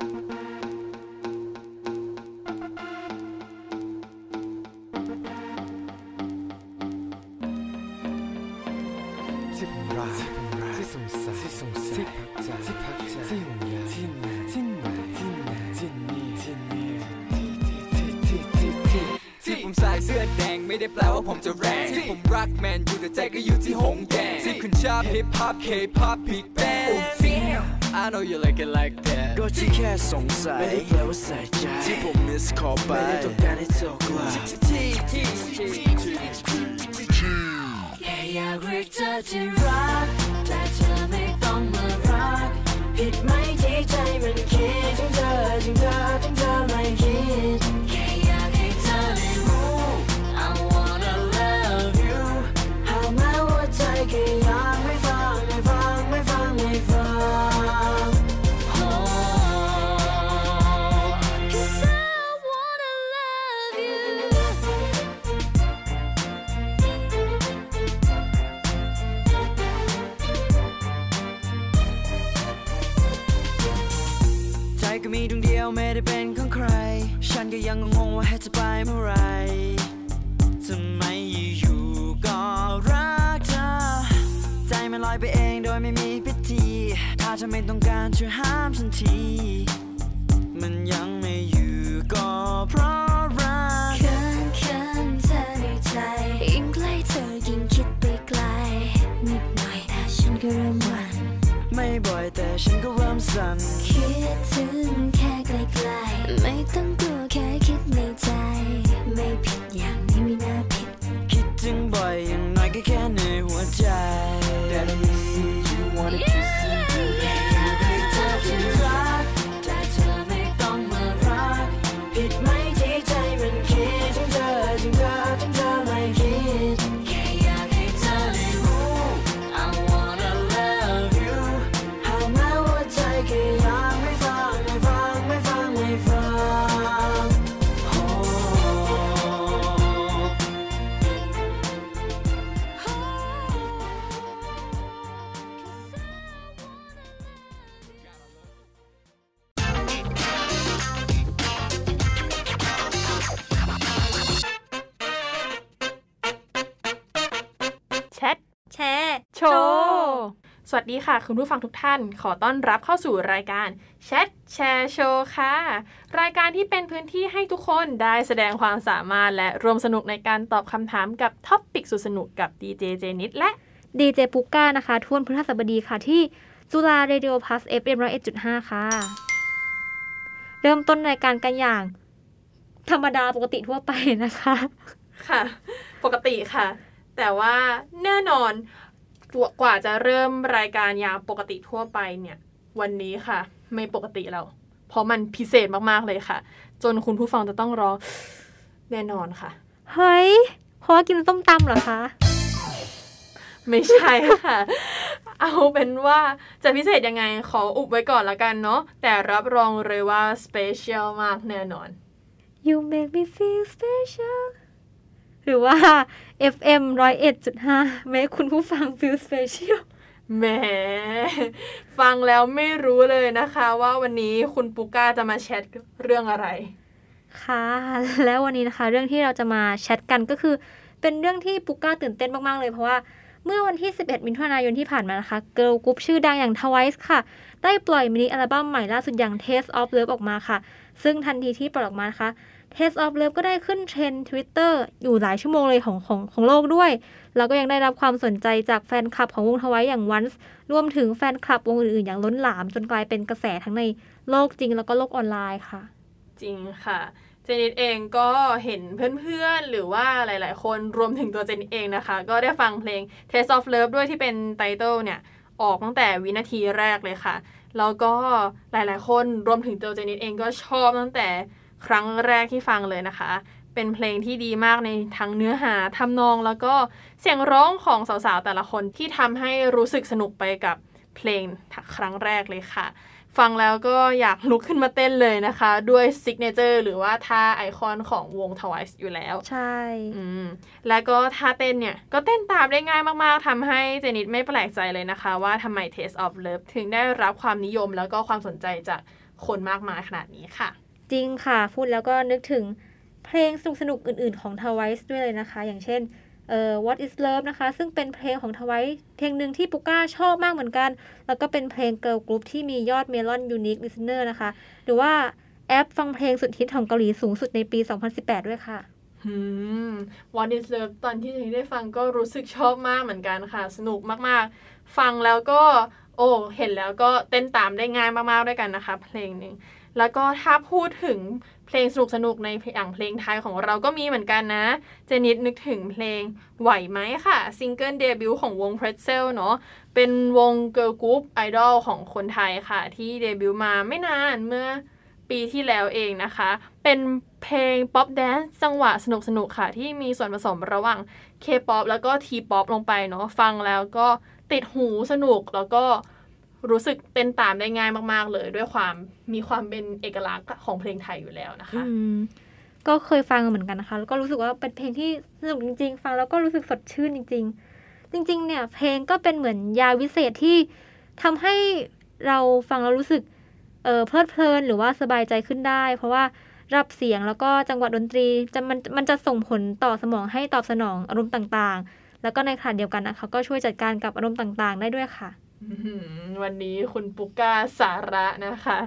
[0.00, 0.08] ที่
[9.72, 10.10] ผมรัก
[10.76, 12.48] ที่สงสัยที่สงสัยที่พักใจ
[13.28, 14.84] ที่ห่วงใยที่ไหนที่ไหน
[15.16, 16.90] ที่ไหนที่นี่ที่นี่
[17.32, 19.04] ที่ที่ที่ที่ที่
[19.44, 26.69] ที่ผมใส่เสื้อแดงไม่ได้แปลว่าผมจะแรงที่ผมรักแมนอยู่แต่ใจก็อยู่ที่หงแดงที่คุณชอบฮิปฮอปเคป๊อปบิ๊กแบน
[27.92, 34.30] I know you like it like that ก็ที่แค่สงสัยไม่ได้แปลว่าใส่ใจที่ผมมิสคอไปไม่ได้ต้องการให้เธอกลับ
[34.68, 35.26] ที่ที่
[35.56, 35.68] ที่
[36.02, 40.06] ที่แค่อยากเรียกเธอที่รัก
[40.46, 42.48] แต่เธอไม่ต้องมารัก
[42.96, 43.30] ผิดไหม
[43.62, 45.32] ที่ใจมันคิดถึงเธอ
[45.64, 47.09] ถึงเธอถึงเธอไม่คิด
[77.54, 79.12] ก็ยังงงว่าให้จะไปเมื่อไหร
[80.66, 81.02] ทำไม
[81.58, 82.40] อยู่ๆก็
[82.88, 83.68] รักเธอ
[84.68, 86.62] ใจมันลอยไปเองโดยไม่มีพิธี
[87.20, 89.18] ถ้าเธอไม่ต้องการช่วยห้ามฉันที
[90.60, 91.74] มันยังไม่อยู่
[92.12, 92.28] ก็
[92.68, 95.94] เพราะรักเขินเขินเธอในใจ
[96.52, 98.40] ยิ่งใกล้เธอยิ่งคิดไปไกล
[99.28, 101.16] นิดหน่อยแต่ฉันก็เริ่มหวั่น
[101.74, 105.52] ไม่บ่อยแต่ฉันก็เริ่มสั่นคิดถึงแค่ไก
[105.86, 106.99] ลๆไม่ต้องกลัวแค่คิด
[108.22, 108.28] ใจ
[109.14, 110.88] ไม่ผิดอย่างนี้ไม่น่าผิด
[111.32, 113.84] คิดถึงบ่อยอย่างน้อยก็แค่ในหัวใจ
[161.06, 163.68] ค่ะ คุณผู้ฟังทุกท่าน ขอต้อนรับเข้าสู่รายการ
[164.04, 165.54] Chat Share Show ค่ะ
[166.20, 173.50] รายการที่เป็นพื้นที่ให้ทุกคนได้แสดงความสามารถและร่วมสนุกในการตอบคำถามกับ topic สุดสนุกกับดีเจเจนิดและ
[173.98, 176.22] ดีเจปุกก้านะคะทุกวันพฤหัสบดีค่ะที่
[176.72, 178.84] จุฬา Radio Plus FM ร้อยเอ็ดจุดห้าค่ะ
[180.62, 181.82] เริ่มต้นรายการกันอย่าง
[182.90, 183.92] ธรรมดาปกติทั่วไป
[184.24, 184.54] นะคะ
[185.28, 185.42] ค่ะ
[186.04, 186.66] ปกติค่ะ
[187.16, 187.54] แต่ว่า
[188.04, 188.52] แน่นอน
[189.60, 192.36] กว่าจะเริ่มรายการยามปกติทั่วไปเนี่ย
[192.80, 193.38] วันนี้ค่ะ
[193.74, 194.46] ไม่ปกติแล้ว
[194.88, 196.38] เพราะมันพิเศษมากๆเลยค่ะ
[196.82, 197.90] จนคุณผู้ฟังจะต้องรอ
[198.90, 199.50] แน่นอนค่ะ
[199.94, 200.30] เฮ้ย
[200.80, 202.00] เพราะว่ากินส้มตำเหรอคะ
[203.68, 204.12] ไม่ใช่
[204.44, 204.58] ค่ะ
[205.40, 206.20] เอาเป็นว่า
[206.62, 211.88] จะพิเศษยังไงขออุบไว้ก่อนละกันเนาะแต่รับรองเลยว่า special มากแน่นอน
[212.66, 214.40] You make me feel special
[215.44, 215.76] หรือว่า
[216.54, 217.78] FM ร้อยเอ็ดจุดห้า
[218.12, 219.80] make คุณผู้ฟัง feel special
[220.36, 220.44] แหม
[221.98, 225.62] ฟังแล้วไม่รู้เลยนะคะ ว่าวันนี้คุณปุกก้าจะมาแชท
[226.02, 226.46] เรื่องอะไร
[227.42, 227.64] ค่ะ
[228.24, 230.54] แล้ววันนี้นะคะ เรื่องที่เราจะมาแชทกันก็คือ
[231.00, 232.96] เป็นเรื่องที่ปุกก้าตื่นเต้นมาก ๆ เลยเพราะว่า
[233.44, 237.20] เมื่อวันที่ 11 มิถุนายนที่ผ่านมานะคะ เกิร์ลกรุ๊ปชื่อดังอย่าง Twice ค่ะ
[237.62, 240.58] ได้ปล่อยมินิอัลบั้มใหม่ล่าสุดอย่าง Taste of Love ออกมาค่ะ
[241.02, 242.28] ซึ่งทันทีที่ปล่อยออกมานะคะ
[242.76, 244.72] Taste of Love ก็ได้ขึ้นเทรนด์ Twitter
[245.02, 246.90] อยู่หลายชั่วโมงเลยของของของโลกด้วย
[247.36, 250.34] แล้วก็ยังได้รับความสนใจจากแฟนคลับของวง Twice อย่าง Once
[250.72, 253.82] รวมถึงแฟนคลับวงอื่นๆ อย่างล้นหลามจนกลายเป็นกระแสทั้งใน
[254.30, 255.82] โลกจริงแล้วก็โลกออนไลน์ค่ะ
[256.42, 257.00] จริงค่ะ
[257.44, 258.28] เจนิดเองก็
[258.64, 258.82] เห็น
[259.20, 263.00] เพื่อนๆ หรือว่าหลายๆ คนรวมถึงตัวเจนิดเองนะคะ ก็ได้ฟังเพลง
[263.30, 265.20] Taste of Love ด้วยที่เป็น title เนี่ย
[265.62, 267.34] ออกตั้งแต่วินาทีแรกเลยค่ะ
[267.78, 268.12] แล้วก็
[268.72, 271.28] หลายๆ คนรวมถึงตัวเจนิดเองก็ชอบตั้งแต่
[271.86, 273.32] ครั้งแรกที่ฟังเลยนะคะ
[273.74, 276.74] เป็นเพลงที่ดีมากในทั้งเนื้อหาทำนองแล้วก็
[277.20, 280.76] เสียงร้องของสาวๆแต่ละคนที่ทำให้รู้สึกสนุกไปกับ
[281.16, 281.42] เพลง
[281.96, 282.86] ครั้งแรกเลยค่ะ
[283.38, 289.76] ฟังแล้วก็อยากลุกขึ้นมาเต้นเลยนะคะ ด้วย signature หรือว่าท่าไอคอนของวง Twice อยู่แล้ว ใช่
[290.16, 290.46] อืม
[290.88, 299.00] แล้วก็ท่าเต้นเนี่ย ก็เต้นตามได้ง่ายมากๆทำให้เจนิดไม่แปลกใจเลยนะคะ ว่าทำไม Taste of Love ถึงได้รับความนิยมแล้วก็ความสนใจจาก
[299.46, 300.70] คนมากมายขนาดนี้ค่ะ
[301.12, 302.64] จริงค่ะ พูดแล้วก็นึกถึง
[303.24, 306.00] เพลงสนุกสนุกๆอื่น ๆของ Twice ด้วยเลยนะคะ อย่างเช่น
[306.48, 310.90] เอ่อ What is Love นะคะ ซึ่งเป็นเพลงของ Twice เพลงหนึ่งที่ปุก้าชอบมากเหมือนกัน
[311.26, 314.50] แล้วก็เป็นเพลง Girl Group ที่มียอด Melon Unique Listener นะคะ
[314.84, 315.12] หรือว่า
[315.68, 317.78] แอปฟังเพลงสุดฮิตของเกาหลีสูงสุดในปี
[318.14, 318.78] 2018 ด้วยค่ะ
[319.24, 319.34] อื
[319.90, 319.92] ม
[320.36, 325.62] What is Love ตอนที่ฉันได้ฟังก็รู้สึกชอบมากเหมือนกันค่ะ สนุกมากๆ ฟังแล้วก็
[326.16, 329.54] โอ้ เห็นแล้วก็เต้นตามได้ง่ายมากๆด้วยกันนะคะ เพลงหนึ่ง
[329.98, 331.18] แล้วก็ถ้าพูดถึง
[331.66, 334.66] เพลงสนุกๆในอย่างเพลงไทยของเราก็มีเหมือนกันนะ
[335.06, 336.22] เจนิดนึกถึงเพลง
[336.60, 339.54] ไหวไหมค่ะ single debut ของวง Pretzelle เนาะ
[339.94, 344.68] เป็นวงเกิร์ลกรุ๊ปไอดอลของคนไทยค่ะ ที่เดบิวต์มาไม่นานเมื่อ
[345.30, 346.50] ปีที่แล้วเองนะคะ
[346.82, 346.98] เป็น
[347.42, 349.06] เพลงป๊อปแดนซ์จังหวะส
[349.36, 350.98] นุกๆค่ะ ที่มีส่วนผสมระหว่าง
[351.44, 354.06] K-POP แล้วก็ T-POP ลงไปเนาะฟังแล้วก็
[354.52, 355.84] ติดหูสนุกแล้วก็
[356.70, 358.94] รู้สึกเต้นตามได้ง่ายมาก ๆ เลย ด้วยความ
[359.32, 361.82] มีความเป็นเอกลักษณ์ของเพลงไทยอยู่แล้วนะคะ
[362.88, 365.10] ก็เคยฟังเหมือนกันนะคะ แล้วก็รู้สึกว่าเป็นเพลงที่
[365.40, 367.44] สนุกจริง ๆ ฟังแล้วก็รู้สึกสดชื่นจริง
[367.78, 370.56] ๆ จริง ๆ เนี่ย เพลงก็เป็นเหมือนยาวิเศษที่
[371.22, 371.54] ทำให้
[372.26, 373.22] เราฟังแล้วรู้สึก
[373.84, 376.24] เออเพลิดเพลินหรือว่าสบายใจขึ้นได้ เพราะว่า
[376.74, 385.30] รับเสียงแล้วก็จังหวะดนตรีจะมันมันจะส่งผลต่อสมองให้ตอบสนองอารมณ์ต่างๆ แล้วก็ในขณะเดียวกันนะคะ ก็ช่วยจัดการกับอารมณ์ต่างๆ ได้ด้วยค่ะ
[386.42, 388.78] วันนี้คุณปุกก้าสาระนะคะ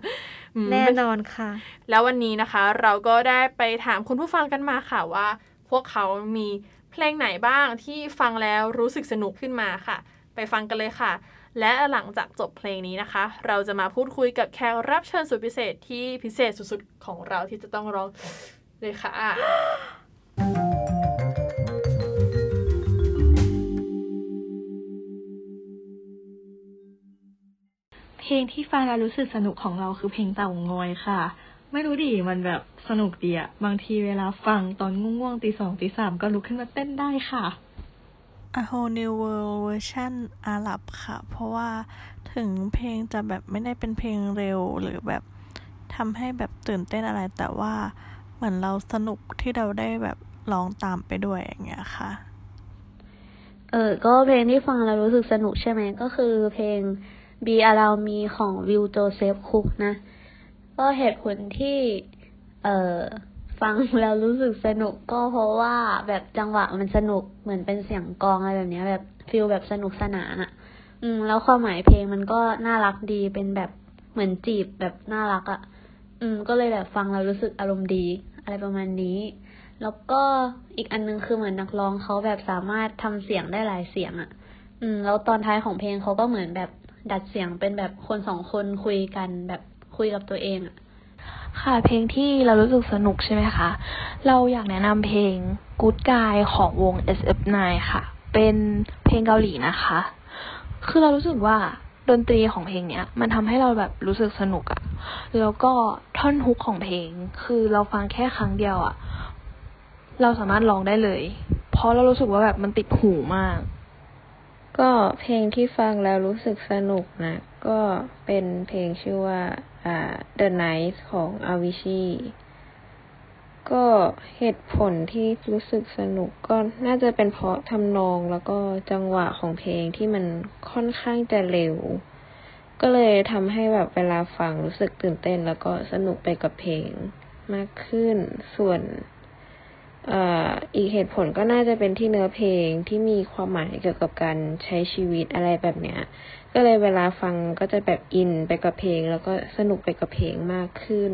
[0.56, 1.50] อืมแน่นอนค่ะ
[1.90, 5.28] แล้ววันนี้นะคะ เราก็ได้ไปถามคุณผู้ฟังกันมาค่ะว่า
[5.70, 6.06] พวกเขา
[6.38, 6.48] มี
[6.92, 9.98] เพลงไหนบ้างที่ฟังแล้วรู้สึกสนุกขึ้นมาค่ะ
[10.36, 11.12] ไปฟังกันเลยค่ะ
[11.60, 18.10] และหลังจากจบเพลงนี้นะคะ เราจะมาพูดคุยกับแขกรับเชิญสุดพิเศษที่พิเศษสุดๆของเราที่จะต้องร้อง
[18.81, 19.14] เลยค่ะ
[28.33, 31.21] ลงที่ฟังแล้วรู้สึกสนุกของเราคือเพลงเต่างอยค่ะ
[31.71, 37.45] ไม่รู้ดิมันแบบสนุกดีอะบางทีเวลาฟังตอนง่วงๆตีสองตีสามก็ลุกขึ้นมาเต้นได้ค่ะ
[38.59, 40.13] A Whole New World เวอร์ชัน
[40.47, 41.69] อาหรับค่ะ เพราะว่า
[42.33, 45.24] ถึงเพลงจะแบบไม่ได้เป็นเพลงเร็วหรือแบบ
[45.95, 47.74] ทำให้แบบตื่นเต้นอะไร แต่ว่า
[48.36, 50.18] เหมือนเราสนุกที่เราได้แบบ
[50.51, 52.09] ร้องตามไปด้วยอย่างเงี้ยค่ะ
[53.71, 56.79] เออ ก็เพลงที่ฟังแล้วรู้สึกสนุกใช่ไหมก็คือเพลง
[57.45, 59.94] Be Around Me ของวิลโจเซฟคุกนะ
[60.78, 61.78] ก็เหตุผลที่
[62.63, 63.00] เอ่อ
[63.62, 65.75] ฟังแล้วรู้สึกสนุกก็เพราะว่า
[66.07, 70.51] แบบจังหวะมันสนุกเหมือนเป็นเสียงกองอะไรแบบเนี้ยแบบฟิลแบบสนุกสนานอะ
[71.04, 73.69] อืม แล้วความหมายเพลงมันก็น่ารักดีเป็นแบบ
[74.13, 75.60] เหมือนจีบแบบน่ารักอะ
[76.22, 78.06] อืม ก็เลยแบบฟังแล้วรู้สึกอารมณ์ดี
[78.44, 79.18] อะไรประมาณนี้
[79.81, 80.22] แล้วก็
[80.78, 84.30] อีกอันนึงคือเหมือนนักร้องเขาแบบสามารถทำเสียงได้หลายเสียงอะ่ะ
[84.81, 86.69] อืม แล้วตอนท้ายของเพลงเขาก็เหมือนแบบ
[87.11, 89.61] ดัดเสียงเป็นแบบคนสองคนคุยกันแบบ
[89.97, 90.75] คุยกับตัวเองอะ่ะ
[91.61, 93.69] ค่ะเพลงที่เรารู้สึกสนุกใช่ไหมคะ
[94.27, 95.35] เราอยากแนะนำเพลง
[95.81, 97.57] Good Guy ของวง SF9
[97.91, 98.01] ค่ะ
[98.33, 98.55] เป็น
[99.05, 100.00] เพลงเกาหลีนะคะ
[100.88, 101.57] คือเรารู้สึกว่า
[102.09, 104.81] ดนตรีของเพลงเนี้ย มันทำให้เราแบบรู้สึกสนุกอะ
[105.39, 105.73] แล้วก็
[106.17, 107.09] ท่อนฮุกของเพลง
[107.44, 108.95] คือเราฟังแค่ครั้งเดียวอะ
[110.21, 111.21] เราสามารถร้องได้เลย
[111.71, 113.57] เพราะเรารู้สึกว่าแบบมันติดหูมาก
[114.80, 117.38] ก็เพลงที่ฟังแล้วรู้สึกสนุกนะ
[117.68, 117.80] ก็
[118.25, 119.42] เป็นเพลงชื่อว่า
[119.86, 119.98] อ่า
[120.40, 122.12] The Night ของ Avicii
[123.72, 123.86] ก็
[124.38, 128.58] เหตุผลที่รู้สึกสนุกก็น่าจะเป็นเพราะทำนองแล้วก็
[128.92, 130.25] จังหวะของเพลงที่มัน
[130.72, 131.75] ค่อนข้างจะเร็ว
[132.82, 136.89] ก็เลยทำให้แบบเวลาฟังรู้สึกตื่นเต้น แล้วก็สนุกไปกับเพลง
[137.53, 138.18] มากขึ้น
[138.56, 138.82] ส่วน
[140.75, 146.00] อีกเหตุผลก็น่าจะเป็นที่เนื้อเพลงที่มีความหมายเกี่ยวกับการใช้ชีวิตอะไรแบบเนี้ย
[146.53, 151.13] ก็เลยเวลาฟังก็จะแบบอินไปกับเพลง แล้วก็สนุกไปกับเพลงมากขึ้น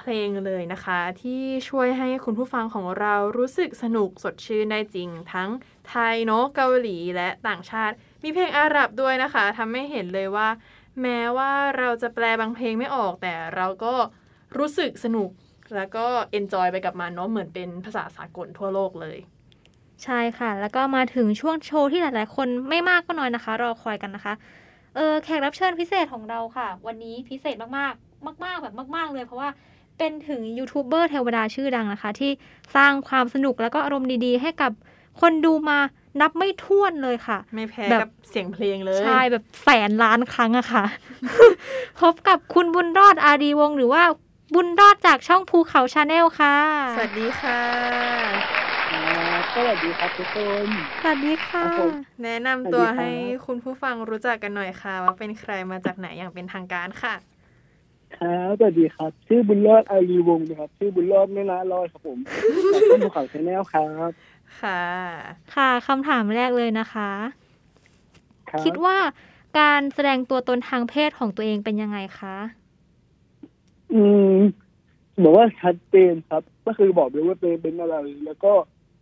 [0.00, 5.50] เพลงเลยนะคะ ที่ช่วยให้คุณผู้ฟังของเรารู้สึกสนุกสดชื่นได้จริง ทั้ง
[5.88, 10.48] ไทยเนอะเกาหลีและต่างชาติ มีเพลงอาหรับด้วยนะคะทำให้เห็นเลยว่า
[11.02, 13.94] แม้ว่าเราจะแปลบางเพลงไม่ออกแต่เราก็
[14.58, 15.30] รู้สึกสนุก
[15.76, 19.18] แล้วก็เอนจอยไปกับมันเนาะเหมือนเป็นภาษาสากลทั่วโลกเลย
[20.04, 24.34] ใช่ค่ะ แล้วก็มาถึงช่วงโชว์ที่หลาย ๆ คนไม่มากก็น้อยนะคะ รอคอยกันนะคะ
[24.96, 29.48] เออแขกรับเชิญพิเศษของเราค่ะ วันนี้พิเศษมากๆ มาก ๆ แบบมาก ๆ เลยเพราะว่า
[30.00, 32.30] เป็นถึงยูทูบเบอร์เทวดาชื่อดังนะคะ ที่
[32.76, 34.72] สร้างความสนุกแล้วก็อารมณ์ดีๆ ให้กับ
[35.20, 35.78] คนดูมา
[36.20, 40.84] นับไม่ถ้วนเลยค่ะ ไม่แพ้แบบกับเสียงเพลงเลย ใช่แบบแสนล้านครั้งอะค่ะ
[42.00, 44.02] พบกับคุณบุญรอดอาดีวงศ์หรือว่า
[44.54, 46.56] บุญรอดจากช่องภูเขา channel ค่ะ
[46.96, 47.60] สวัสดีค่ะ
[49.54, 50.66] สวัสดีครับทุกคน
[51.02, 53.10] สวัสดีค่ะครับผมแนะนำตัวสวัสดีครับให้
[53.46, 57.14] คุณผู้ฟังรู้จักกันหน่อยค่ะ ว่าเป็นใครมาจากไหนอย่างเป็นทางการค่ะ
[58.18, 62.18] ครับสวัสดีครับ ชื่อบุญรอดอารีวงศ์นะครับ ชื่อบุญรอดไม่ละรอดครับผม
[62.72, 64.10] จากต้นภูเขาชาแนลครับ
[64.60, 64.82] ค่ะ
[65.54, 67.10] ค่ะคำถามแรกเลยนะคะ
[68.50, 68.96] ครับคิดว่า
[69.58, 72.36] การแสดงตัวตนทางเพศของตัวเองเป็นยังไงคะ
[73.92, 74.02] อื
[74.34, 74.38] ม
[75.22, 78.52] บอกว่าชัดเจนครับ ก็คือบอกเลยว่าตัวเองเป็นอะไร แล้วก็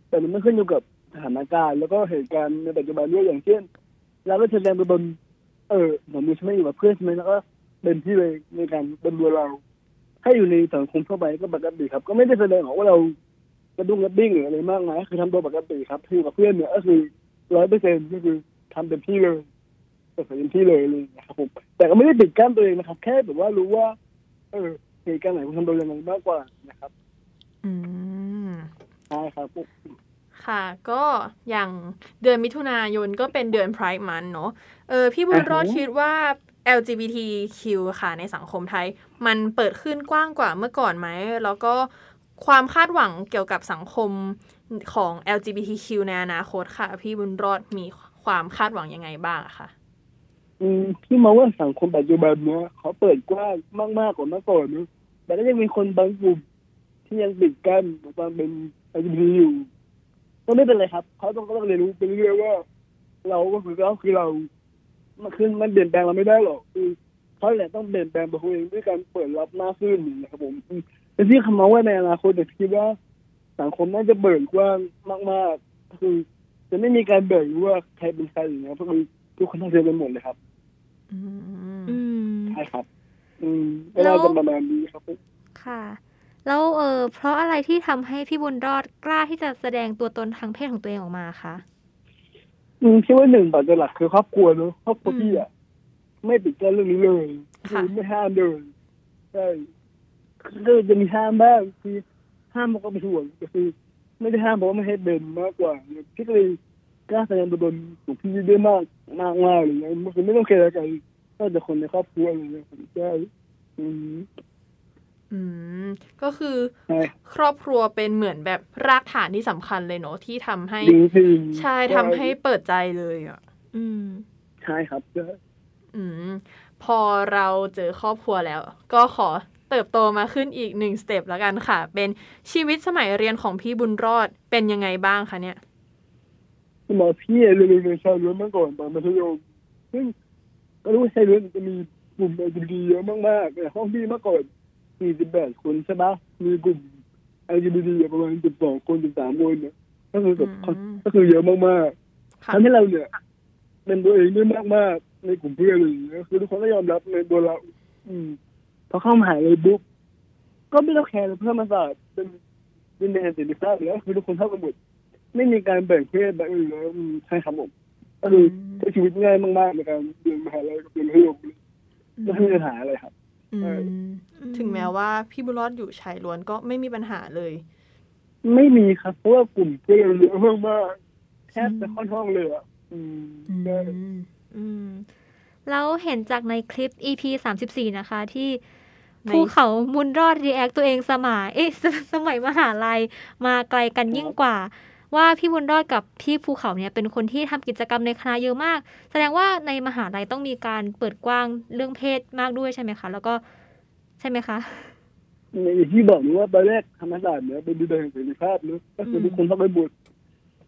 [0.09, 0.81] แต่มันไม่ขึ้นอยู่กับ
[1.13, 3.61] สถานการณ์แล้วก็เหตุการณ์ในปัจจุบันด้วยอย่างเช่น
[4.27, 5.01] เราก็แสดงตัวตน
[5.69, 7.37] เออสมมติฉันไม่อยู่กับเพื่อนใช่ไหมแล้วก็
[7.81, 9.45] เป็นที่เลยในการเป็นตัวเรา
[10.23, 12.97] ให้อยู่ในสังคมทั่วไปก็ปกติครับ ก็ไม่ได้แสดงออกว่าเรา
[13.77, 16.99] กระดุ้งกระดิ้งหรืออะไรมากมายคือทำตัวปกติครับคือกับเพื่อนเนี่ยก็คือ
[17.55, 18.35] ร้อยเปอร์เซ็นต์ก็คือ
[18.73, 19.37] ทำเต็มที่เลย
[20.13, 23.87] เปิดเผยเต็มที่เลยเลยนะครับผมแต่ก็ไม่ได้ปิดกั้นตัวเองนะครับ แค่แบบว่ารู้ว่า
[24.51, 24.69] เออ
[25.03, 26.91] เหตุการณ์ไหนคุณทำตัวยังไงมากกว่านะครับ
[27.65, 27.71] อื
[28.47, 28.49] ม
[29.07, 29.67] ใช่ครับผม
[30.45, 31.03] ค่ะก็
[31.49, 31.69] อย่าง
[32.23, 34.51] เดือนมิถุนายนก็เป็นเดือน Pride Month เนอะ
[34.89, 36.11] เออพี่บุญรอดคิดว่า
[36.77, 37.61] LGBTQ
[38.01, 38.87] ค่ะในสังคมไทย
[39.25, 41.07] มันเปิดขึ้นกว้างกว่าเมื่อก่อนไหม
[41.43, 41.73] แล้วก็
[42.45, 44.11] ความคาดหวังเกี่ยวกับสังคม
[44.93, 47.85] ของ LGBTQ ในอนาคตค่ะ พี่บุญรอดมี
[48.23, 49.67] ความคาดหวังยังไงบ้างอะคะ
[50.61, 54.87] อืมพี่มองว่าสังคมปัจจุบันเนี้ยเขาเปิดกว้างมากๆกกว่าเมื่อก่อนนะ
[55.25, 56.37] แต่ก็ยังมีคนบางกลุ่ม
[57.05, 57.83] ที่ยังปิดกั้น
[58.17, 58.49] ความเป็น
[58.99, 59.53] LGBT อยู่
[60.45, 62.53] ก็ไม่เป็นไรครับ เขาต้องก็ต้องเรียนรู้ไปเรื่อยว่า
[63.29, 64.25] เราก็คือเราคือเรา
[65.23, 66.87] มันคือมันเปลี่ยนแปลงเราไม่ได้หรอกคือ
[67.37, 70.81] เขาแหละต้องเปลี่ยนแปลงตัวเขาเองด้วยการเปิดรับมากขึ้นนะครับผมอืม
[71.13, 72.85] แต่ที่คำมองว่าในอนาคตเนี่ยคิดว่า
[73.61, 74.77] สังคมน่าจะเบิกกว้าง
[75.31, 76.15] มากๆคือ
[76.69, 79.01] จะไม่มีการแบ่งว่าใครเป็นใครอย่างเงี้ยเพราะคือ
[79.37, 80.35] ทุกคนเท่าเทียมกันหมดเลยครับ
[81.11, 81.39] อืม
[81.89, 81.97] อื
[82.29, 82.85] มใช่ครับ
[83.41, 85.17] อืมก็น่าจะประมาณนี้ครับผม
[85.63, 85.81] ค่ะ
[86.47, 91.68] แล้วเออเพราะอะไรที่ทำให้พี่บุญรอดกล้าที่จะแสดงตัวตนทางเพศของตัวเองออกมาคะอืม
[93.05, 95.49] คิดว่าหนึ่งปัจจัยหลักคือครอบครัวเนอะครอบครัวอืมพี่อะ
[96.25, 97.25] ไม่ปิดกั้นเรื่องนี้เลย
[97.71, 98.61] ค่ะคือไม่ห้ามเลย
[99.33, 99.47] ใช่
[100.65, 101.95] คือจะมีห้ามบ้างคือ
[102.53, 103.67] ห้ามมันก็ไม่ถ่วงก็คือ
[104.19, 105.73] ไม่ได้ห้ามเพราะว่าไม่ให้เบนมากกว่า
[106.15, 106.47] พี่ก็เลย
[107.09, 108.83] กล้าแสดงตัวตนของพี่ได้มาก
[109.21, 110.87] มากมากอะไรเงี้ยมันคือไม่ต้องเคลียร์กัน
[111.39, 113.09] นอกจากคนในครอบครัวอะไรเงี้ยผมใช่
[115.31, 115.87] อืมอืม
[116.21, 116.57] ก็คือ
[116.87, 116.99] ใช่
[117.33, 123.39] ครอบครัวเป็นเหมือนแบบรากฐานที่สำคัญเลยเนอะที่ทำให้จริงจริงๆใช่ทำให้เปิดใจเลยอะ
[123.75, 124.03] อืม
[124.63, 125.27] ใช่ครับใช่
[125.95, 126.29] อืม
[126.83, 126.99] พอ
[127.33, 128.61] เราเจอครอบครัวแล้ว
[128.93, 129.29] ก็ขอ
[129.69, 132.09] เติบโตมาขึ้นอีกหนึ่งสเต็ปแล้วกันค่ะ เป็น
[132.51, 135.57] ชีวิตสมัยเรียนของพี่บุญรอดเป็นยังไงบ้างคะเนี่ย
[136.87, 139.35] สมัยพี่เรียนโรงเรียนชายล้วนมาก่อนตอนมัธยม
[139.93, 140.05] ซึ่ง
[140.83, 141.75] ก็รู้ว่าชายล้วนจะมี
[142.17, 144.43] กลุ่ม LGBT เยอะมากๆในห้องพี่เมื่อก่อน
[144.99, 146.11] 48คนใช่ปะ
[146.45, 146.79] มีกลุ่ม
[147.57, 149.75] LGBT ประมาณ12คน13คนเนี่ย
[150.13, 151.55] ก็คือแบบอืมก็คือเยอะมา
[151.87, 153.07] กๆค่ะทำให้เราเนี่ย
[153.85, 154.43] เป็นตัวเองได้
[154.75, 157.55] มากๆในกลุ่มเพื่อนอะไรอย่างเงี้ยคือทุกคนก็ยอมรับในตัวเรา
[158.09, 158.27] อืม
[158.89, 159.79] พอเข้ามหาเลยปุ๊บ
[160.73, 162.27] ก็ไม่ต้องแคร์เลยเพื่อนมาศาสตร์เป็น
[162.97, 164.73] เป็นแดนเสรีภาพแล้วคือทุกคนเท่ากันหมด
[165.35, 167.69] ไม่มีการแบ่งเพศแบบอื่นแล้วอืมใช่ครับผม
[168.21, 168.45] ก็คือ
[168.77, 171.55] ใช้ชีวิตง่ายมากๆในการเรียนมหาลัยกับเรียนมัธยมเลย
[172.23, 173.13] ไม่มีปัญหาอะไรครับ
[173.53, 173.81] อืมเออ
[174.57, 177.53] ถึงแม้ว่าพี่บุญรอดอยู่ชายล้วนก็ไม่มีปัญหาเลย
[178.55, 180.35] ไม่มีครับเพราะว่ากลุ่มเพื่อนเราเยอะ
[180.67, 183.23] มากๆแทบจะค่อนห้องเลยอะอืม
[183.65, 183.77] ใช่
[184.55, 184.87] อืม
[185.69, 187.23] แล้วเห็นจากในคลิป EP
[187.63, 188.49] 34นะคะ ที่
[189.25, 192.99] ในภูเขามุนรอดรีแอคตัวเองสมัยเอ๊ะสสมัยมหาลัย
[193.45, 194.55] มาไกลกันยิ่งกว่า
[195.15, 198.79] ว่าพี่บุญรอดกับพี่ภูเขาเนี่ยเป็นคนที่ทำกิจกรรมในคณะเยอะมาก
[199.11, 203.33] แสดงว่าในมหาลัยต้องมีการเปิดกว้างเรื่องเพศมากด้วยใช่ไหมคะ แล้วก็
[204.19, 204.57] ใช่ไหมคะ
[205.51, 209.89] อย่างที่บอกนะว่าตอนแรกธรรมศาสตร์เนี่ยเป็นดินแดนแห่งเสรีภาพเนอะก็คือทุกคนเข้าไปบท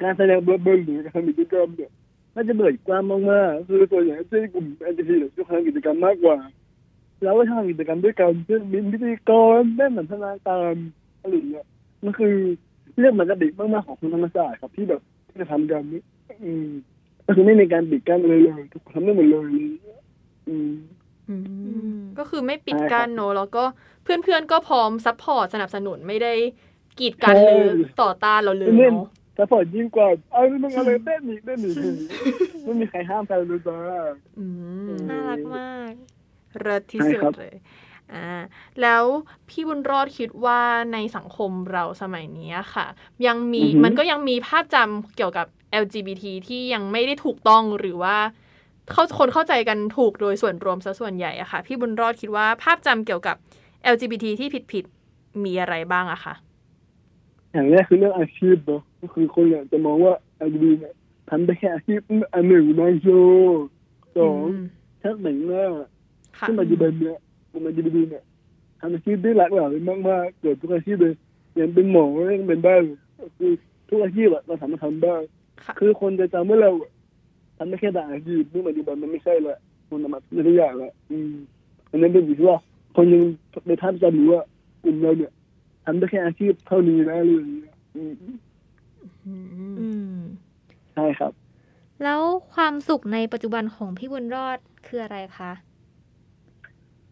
[0.01, 1.91] การแสดงเบิร์เบิร์หรือการทำกิจกรรมเนี่ย
[2.35, 6.37] น่าจะเบิดกว้างมากๆคือส่วนใหญ่จะเป็นกลุ่มแอนตี้เนี่ยที่ทำกิจกรรมมากกว่า
[7.23, 10.73] แล้วก็ทำกิจกรรมด้วยกันเช่นมีพิธีกรได้เหมือนธนาการ
[11.21, 11.65] อะไรอย่างเงี้ย
[12.03, 12.35] มันคือ
[12.97, 16.01] เรื่องปกติมากๆของคนธรรมศาสตร์ครับที่แบบที่จะทำกันนี่
[16.43, 16.67] อืม
[17.25, 19.43] ก็คือไม่มีการปิดกั้นเลยเลยทุกคนทำได้หมดเลย
[20.47, 20.71] อืม
[22.17, 23.63] ก็คือไม่ปิดใช่ครับกั้นเนอะแล้วก็
[24.03, 26.33] เพื่อนๆก็พร้อมซัพพอร์ตสนับสนุนไม่ได้
[26.99, 27.69] กีดกันหรือ
[28.01, 31.75] ต่อต้านเราเลยเล่นเนาะ support ยิ่งกว่าเอามึงอะไรเต้นอีกเต้นอีก
[32.63, 33.79] ไม่มีใครห้ามใครเลยจ้า
[34.39, 34.45] อื
[34.87, 35.91] มน่ารักมาก
[36.59, 37.55] เลิศที่ใช่สุดครับเลย
[38.13, 38.27] อ่า
[38.81, 39.03] แล้ว
[39.49, 40.61] พี่บุญรอดคิดว่า
[40.93, 42.85] ในสังคมเราสมัยนี้ค่ะ
[43.27, 45.47] ยังมีมันก็ยังมีภาพจำเกี่ยวกับ
[45.83, 48.17] LGBT ที่ยังไม่ได้ถูกต้องหรือว่า
[48.91, 53.35] เข้าคนเข้าใจกันถูกโดยส่วนรวมซะส่วนใหญ่อะค่ะ พี่บุญรอดคิดว่าภาพจำเกี่ยวกับ
[53.93, 56.33] LGBT ที่ผิดๆมีอะไรบ้างอะคะ
[57.51, 60.93] อย่างแรกคือเรื่องอาชีพเนาะก็คือคนเนี่ยจะมองว่าอาชีพเนี่ย
[61.29, 61.99] ทำได้แค่อาชีพ
[62.33, 63.65] อันหนึ่งนายโชว์
[64.17, 64.39] สอง
[65.01, 65.65] ชักหนังหน้า
[66.37, 67.17] ค่ะซึ่งปัจจุบันเนี่ย
[67.51, 68.23] กลุ่ม LGBT เนี่ย
[68.79, 69.69] ทำอาชีพได้หลากหลาย
[70.09, 71.13] มากๆเกิดทุกอาชีพเลย
[71.55, 73.51] อย่างเป็นหมอก็ยังเป็นได้เลยก็คือ
[73.89, 75.15] ทุกอาชีพอะเราสามารถทำได้
[75.65, 76.90] ค่ะคือคนจะจำว่าเราอะ
[77.63, 81.33] ทำได้แค่ด่างอาชีพนี่ปัจจุบันมันไม่ใช่ละคนทำมาทุกอย่างละอืม
[81.89, 82.59] อันนั้นเป็นอยู่ที่ว่า
[82.95, 83.23] คนยัง
[83.67, 84.41] ในท่านจำอยู่ว่า
[84.83, 85.31] กลุ่มเราเนี่ย
[85.85, 88.13] ทำได้แค่อาชีพเท่านี้นะอะไรอย่างเงี้ยอืม
[89.79, 90.15] อืม
[90.93, 91.31] ใช่ครับ
[92.03, 92.21] แล้ว
[92.53, 95.51] ความสุขในปัจจุบันของพี่บุญรอดคืออะไรคะ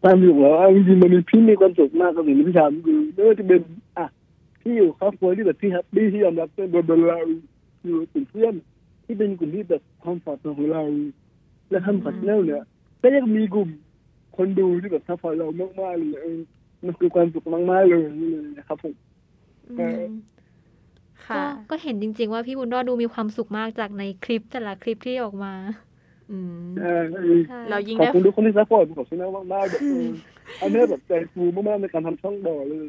[0.02, 3.60] ความสุขแล้วเอาจริงๆมันมีพี่มีความสุขมากกับสิ่งที่พี่ทำคือไม่ว่าจะเป็น
[3.98, 4.06] อะ
[4.62, 7.18] ที่อยู่ครอบครัวที่แบบที่แฮปปี้ที่ยอมรับเป็นตัวเรา
[7.84, 8.54] อยู่กลุ่มเพื่อน
[9.04, 10.82] ที่เป็นกลุ่มที่แบบ ความฝันของเรา
[11.70, 12.62] และทำ content เนี่ย
[13.02, 13.68] ก็ยังมีกลุ่ม
[14.36, 15.46] คนดูที่แบบ support เรา
[15.82, 16.38] มากๆเลยเออ
[16.86, 18.94] มันคือความสุขมากๆเลยนี่เลยนะครับผม
[19.68, 19.96] อืม
[21.26, 21.38] ค่ะก็
[21.70, 25.50] ก็เห็นจริง ๆ ว่าพี่บุญรอดดูมีความสุขมากจากในคลิปแต่ละคลิปที่ออกมา
[26.28, 27.02] อืมเออ
[27.44, 29.18] ใช่เรายิ่งขอบได้คุณทุกคนที่ support ผมขอบคุณ
[29.54, 30.08] มากๆแบบเออ
[30.60, 32.86] อันนี้แบบใจฟูมากๆในการทำช่องบ่อเลย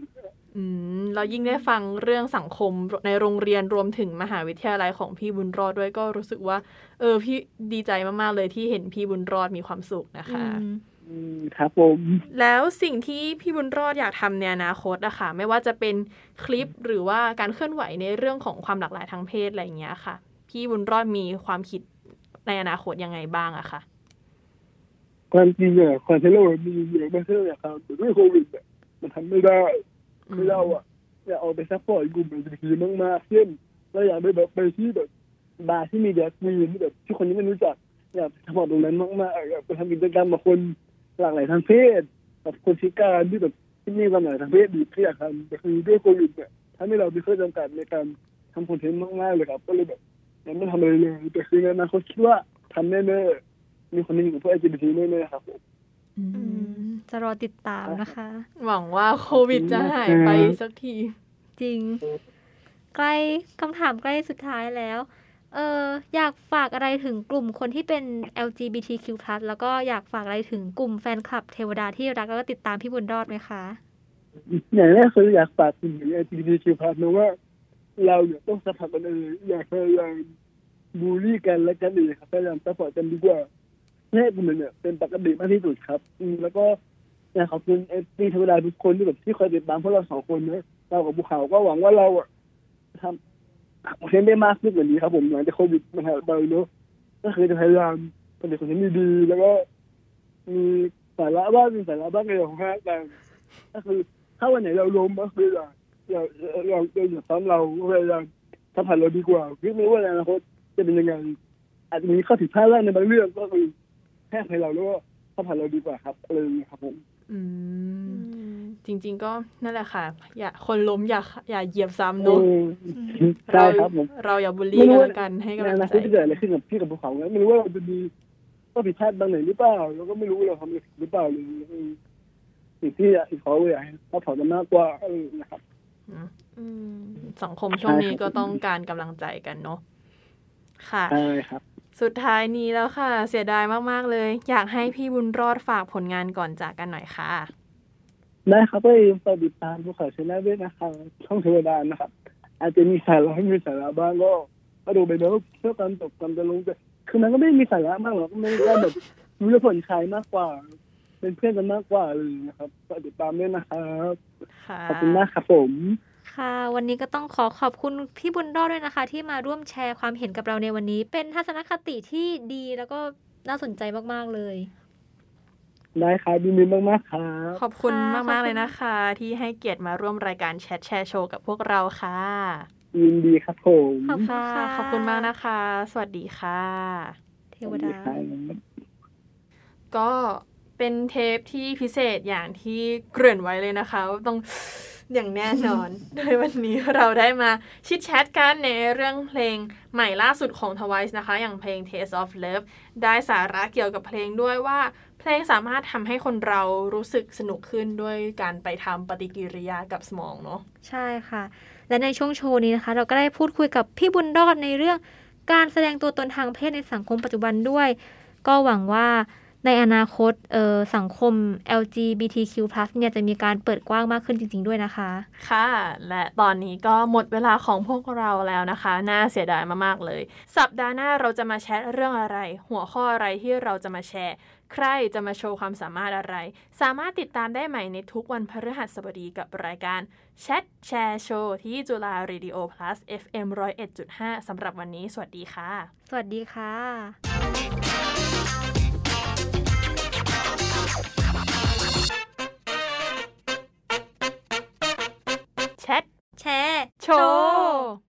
[0.55, 0.63] อื
[0.99, 2.73] มเรายิ่งได้ฟังเรื่องสังคม
[3.05, 6.57] ในโรงเรียนรวมถึงมหาวิทยาลัยของพี่บุญรอดด้วยก็รู้สึกว่า
[6.99, 7.37] เออพี่
[7.73, 10.73] ดีใจมากๆเลยที่เห็นพี่บุญรอดมีความสุขนะคะอืม
[11.07, 11.99] อืมครับผม
[12.39, 15.95] แล้วสิ่งที่พี่บุญรอดอยากทำในอนาคตอะค่ะ ไม่ว่าจะเป็น
[16.43, 20.15] คลิปหรือว่าการเคลื่อนไหวในเรื่องของความหลากหลายทางเพศอะไรอย่างเงี้ยค่ะ
[20.49, 21.81] พี่บุญรอดมีความคิด
[22.47, 23.79] ในอนาคตยังไงบ้างอะคะ
[25.33, 28.63] ความจริงอะคอนเทนต์เรามีเยอะมากเลยอะครับแต่ด้วยโควิดอะ
[29.01, 29.61] มันทำไม่ได้
[30.35, 30.83] คือเราอะ
[31.27, 32.63] อยากเอาไป support กลุ่ม LGBT
[33.03, 33.47] มากๆเช่น
[33.93, 35.09] เราอยากไปแบบไปที่แบบ
[35.69, 37.75] บาร์ที่มี drag queen ที่แบบที่คนยังไม่รู้จัก
[38.15, 40.59] อยากไป support ตรงนั้นมากๆอยากไปทำกิจกรรมกับคน
[41.19, 42.01] หลากหลายทางเพศ
[42.45, 48.05] กับคนพิการที่แบบที่มีความหลากหลายทางเพศดีที่อยากทำแต่คือด้วยโควิดเนี่ยทำให้เรามีข้อจำกัดในการ
[48.53, 49.99] ทำ content มากๆเลยครับ ก็เลยแบบ
[50.47, 52.35] ยังไม่ทำอะไรเลยแต่คือในอนาคตคิดว่า
[52.73, 55.59] ทำแน่ๆมีคนหนึงของพวก LGBT แน่ๆครับผม
[57.09, 58.27] จะรอติดตามนะคะ
[58.65, 60.29] หวังว่าโควิดจะหายไป
[60.61, 60.95] สักที
[61.61, 61.79] จริง
[62.95, 63.13] ใกล้
[63.61, 64.99] คำถามใกล้สุดท้ายแล้ว
[65.55, 65.83] เออ
[66.15, 68.03] อยากฝากอะไรถึงกลุ่มคนที่เป็น
[68.47, 69.07] LGBTQ+
[69.47, 73.63] แล้วก็อยากฝากอะไรถึงกลุ่มแฟนคลับเทวดาที่รักแล้วก็ติดตามพี่บุญรอดไหมคะ
[74.75, 75.93] อย่างแรกคืออยากฝากถึง
[76.23, 76.67] LGBTQ+
[77.01, 77.27] นะว่า
[78.05, 80.13] เราเนี่ยต้องสัมผัสกันเองอย่าพยายาม
[80.99, 83.39] บูลลี่กันและกันเองครับพยายาม support กันดีกว่า
[84.19, 86.63] ให้กลุ่มมันเนี่ยเป็นปกติมากที่สุดครับอืมแล้วก็
[87.33, 92.27] อยากขอบคุณ FC เทวดาทุกคนที่แบบที่คอยติดตามพวกเราสองคนนะเรากับภูเขาก็หวังว่าเราอะ
[93.01, 96.65] ทำ content ได้มากขึ้นกว่านี้ครับ ผมหลังจากโควิดมันหายไปเนอะ
[97.23, 97.93] ก็คือจะพยายาม
[98.39, 99.51] ผลิต content ดีๆแล้วก็
[100.49, 100.63] มี
[101.17, 103.01] สาระบ้างมีสาระบ้างในองของห้ากัน
[103.73, 103.99] ก็คือ
[104.39, 105.65] ถ้าวันไหนเราล้มก็คือเรา
[106.11, 106.79] เราเราเรา
[107.11, 107.59] อย่าซ้ำเรา
[107.91, 108.23] พยายาม
[108.75, 110.39] ทำผ่านเราดีกว่าคิดไม่ว่าในอนาคต
[110.75, 111.13] จะเป็นยังไง
[111.89, 113.65] อาจจะมีข้อผิดพลาดบ้างในบางเรื่องก็คือ
[114.31, 114.95] แค่ให้เราแล้วก็
[115.35, 116.95] ทำผ่านเราดีกว่าครับอะไรอย่างเงี้ยครับผม
[117.31, 117.39] อื
[118.07, 119.31] มจริง ๆ ก็
[119.63, 120.05] นั่นแหละค่ะ
[120.39, 122.95] อย่าคนล้มอย่าอย่าเหยียบซ้ำเอเนาะอ
[123.53, 127.97] ใช่ครับผมเราอย่าบูลลี่กันแล้วกันให้ในกำลัองนาใจคตจะเกิดอะไรขึ้นกับพี่กับภูเขาเนี่ยไม่รู้ว่าเราจะมี
[128.73, 131.47] ก็ผิดพลาดบางไหนหรือเปล่าเราก็ไม่รู้เราทำหรือเปล่าหรือ
[132.81, 133.09] สิ่งที่
[133.41, 135.61] เขาอยากให้เขาถอนกันมากกว่าเออนะครับ
[136.57, 136.95] อืม
[137.43, 139.79] สังคมช่วงนี้ก็ต้องการกำลังใจกันเนาะ
[140.89, 141.70] ค่ะใช่ครับ
[142.01, 147.31] สุดท้ายนี้แล้วค่ะ เสียดายมากๆเลย อยากให้พี่บุญรอดฝากผลงานก่อนจากกันหน่อยค่ะ
[148.49, 150.91] ได้ครับก็อย่าลืมฝากติดตามภูเขาชนะด้วยนะครับ
[151.25, 152.11] ช่องเทวดานะครับ
[152.59, 154.31] อาจจะมีสาระไม่มีสาระบ้างก็
[154.85, 156.73] ก็ดูไปเนอะเพื่อความจบความจะลงแต่
[157.09, 158.93] คือมันก็ไม่มีสาระมากหรอกมันก็แบบ
[159.39, 160.47] รู้เรื่องผลคลายมากกว่า
[161.19, 164.13] เป็นเพื่อนกันมากกว่าเลยนะครับฝากติดตามด้วยนะครับ
[164.67, 165.71] ค่ะขอบคุณมากครับผม
[166.35, 172.99] ค่ะ วันนี้ก็ต้องขอขอบคุณพี่บุญรอดด้วยนะคะ ที่มาร่วมแชร์ความเห็นกับเราในวันนี้ เป็นทัศนคติที่ดีแล้วก็
[173.49, 173.81] น่าสนใจ
[174.13, 174.55] มาก ๆ เลย
[175.99, 182.19] ได้ครับยินดีมากๆครับ ขอบคุณค่ะมากขอบคุณๆเลยนะคะ ที่ให้เกียรติมาร่วมรายการแชทแชร์โชว์กับพวกเราค่ะ
[183.01, 185.59] ยินดีครับผมขอบคุณ ค่ะค่ะขอบคุณมากนะคะ
[185.91, 186.61] สวัสดีค่ะ
[187.53, 188.13] เทวดาครั
[188.55, 188.57] บ
[189.97, 190.11] ก็
[190.77, 192.81] เป็นเทปที่พิเศษอย่างที่
[193.13, 194.37] เกริ่นไว้เลยนะคะว่าต้อง
[195.13, 197.51] อย่างแน่นอน โดยวันนี้เราได้มา
[197.87, 199.55] ชิดแชทกันในเรื่องเพลง
[199.93, 202.65] ใหม่ล่าสุดของ Twice นะคะ อย่างเพลง Taste of Love
[203.03, 204.79] ได้สาระเกี่ยวกับเพลงด้วยว่า
[205.19, 206.61] เพลงสามารถทำให้คนเรา
[206.93, 211.43] รู้สึกสนุกขึ้นด้วยการไปทำปฏิกิริยากับสมองเนาะใช่ค่ะ
[211.87, 214.97] และในช่วงโชว์นี้นะคะ เราก็ได้พูดคุยกับพี่บุญรอดในเรื่อง
[215.51, 217.87] การแสดงตัวตนทางเพศในสังคมปัจจุบันด้วย
[218.47, 219.07] ก็หวังว่า
[219.65, 221.33] ในอนาคตเอ่อสังคม
[221.81, 222.55] LGBTQ+
[222.97, 225.09] เนี่ยจะมีการเปิดกว้างมากขึ้นจริง ๆ ด้วยนะคะ
[225.49, 225.67] ค่ะ
[226.07, 230.21] และตอนนี้ก็หมดเวลาของพวกเราแล้วนะคะ น่าเสียดายมากๆเลย
[230.57, 232.37] สัปดาห์หน้าเราจะมาแชทเรื่องอะไร
[232.69, 234.35] หัวข้ออะไรที่เราจะมาแชร์
[234.73, 236.35] ใครจะมาโชว์ความสามารถอะไร
[236.81, 240.01] สามารถติดตามได้ใหม่ในทุกวันพฤหัสบดีกับรายการ
[240.41, 243.47] แชทแชร์โชว์ที่จุฬา Radio Plus FM
[243.97, 245.71] 101.5สำหรับวันนี้ สวัสดีค่ะ
[246.09, 247.60] สวัสดีค่ะ
[256.41, 258.01] 채초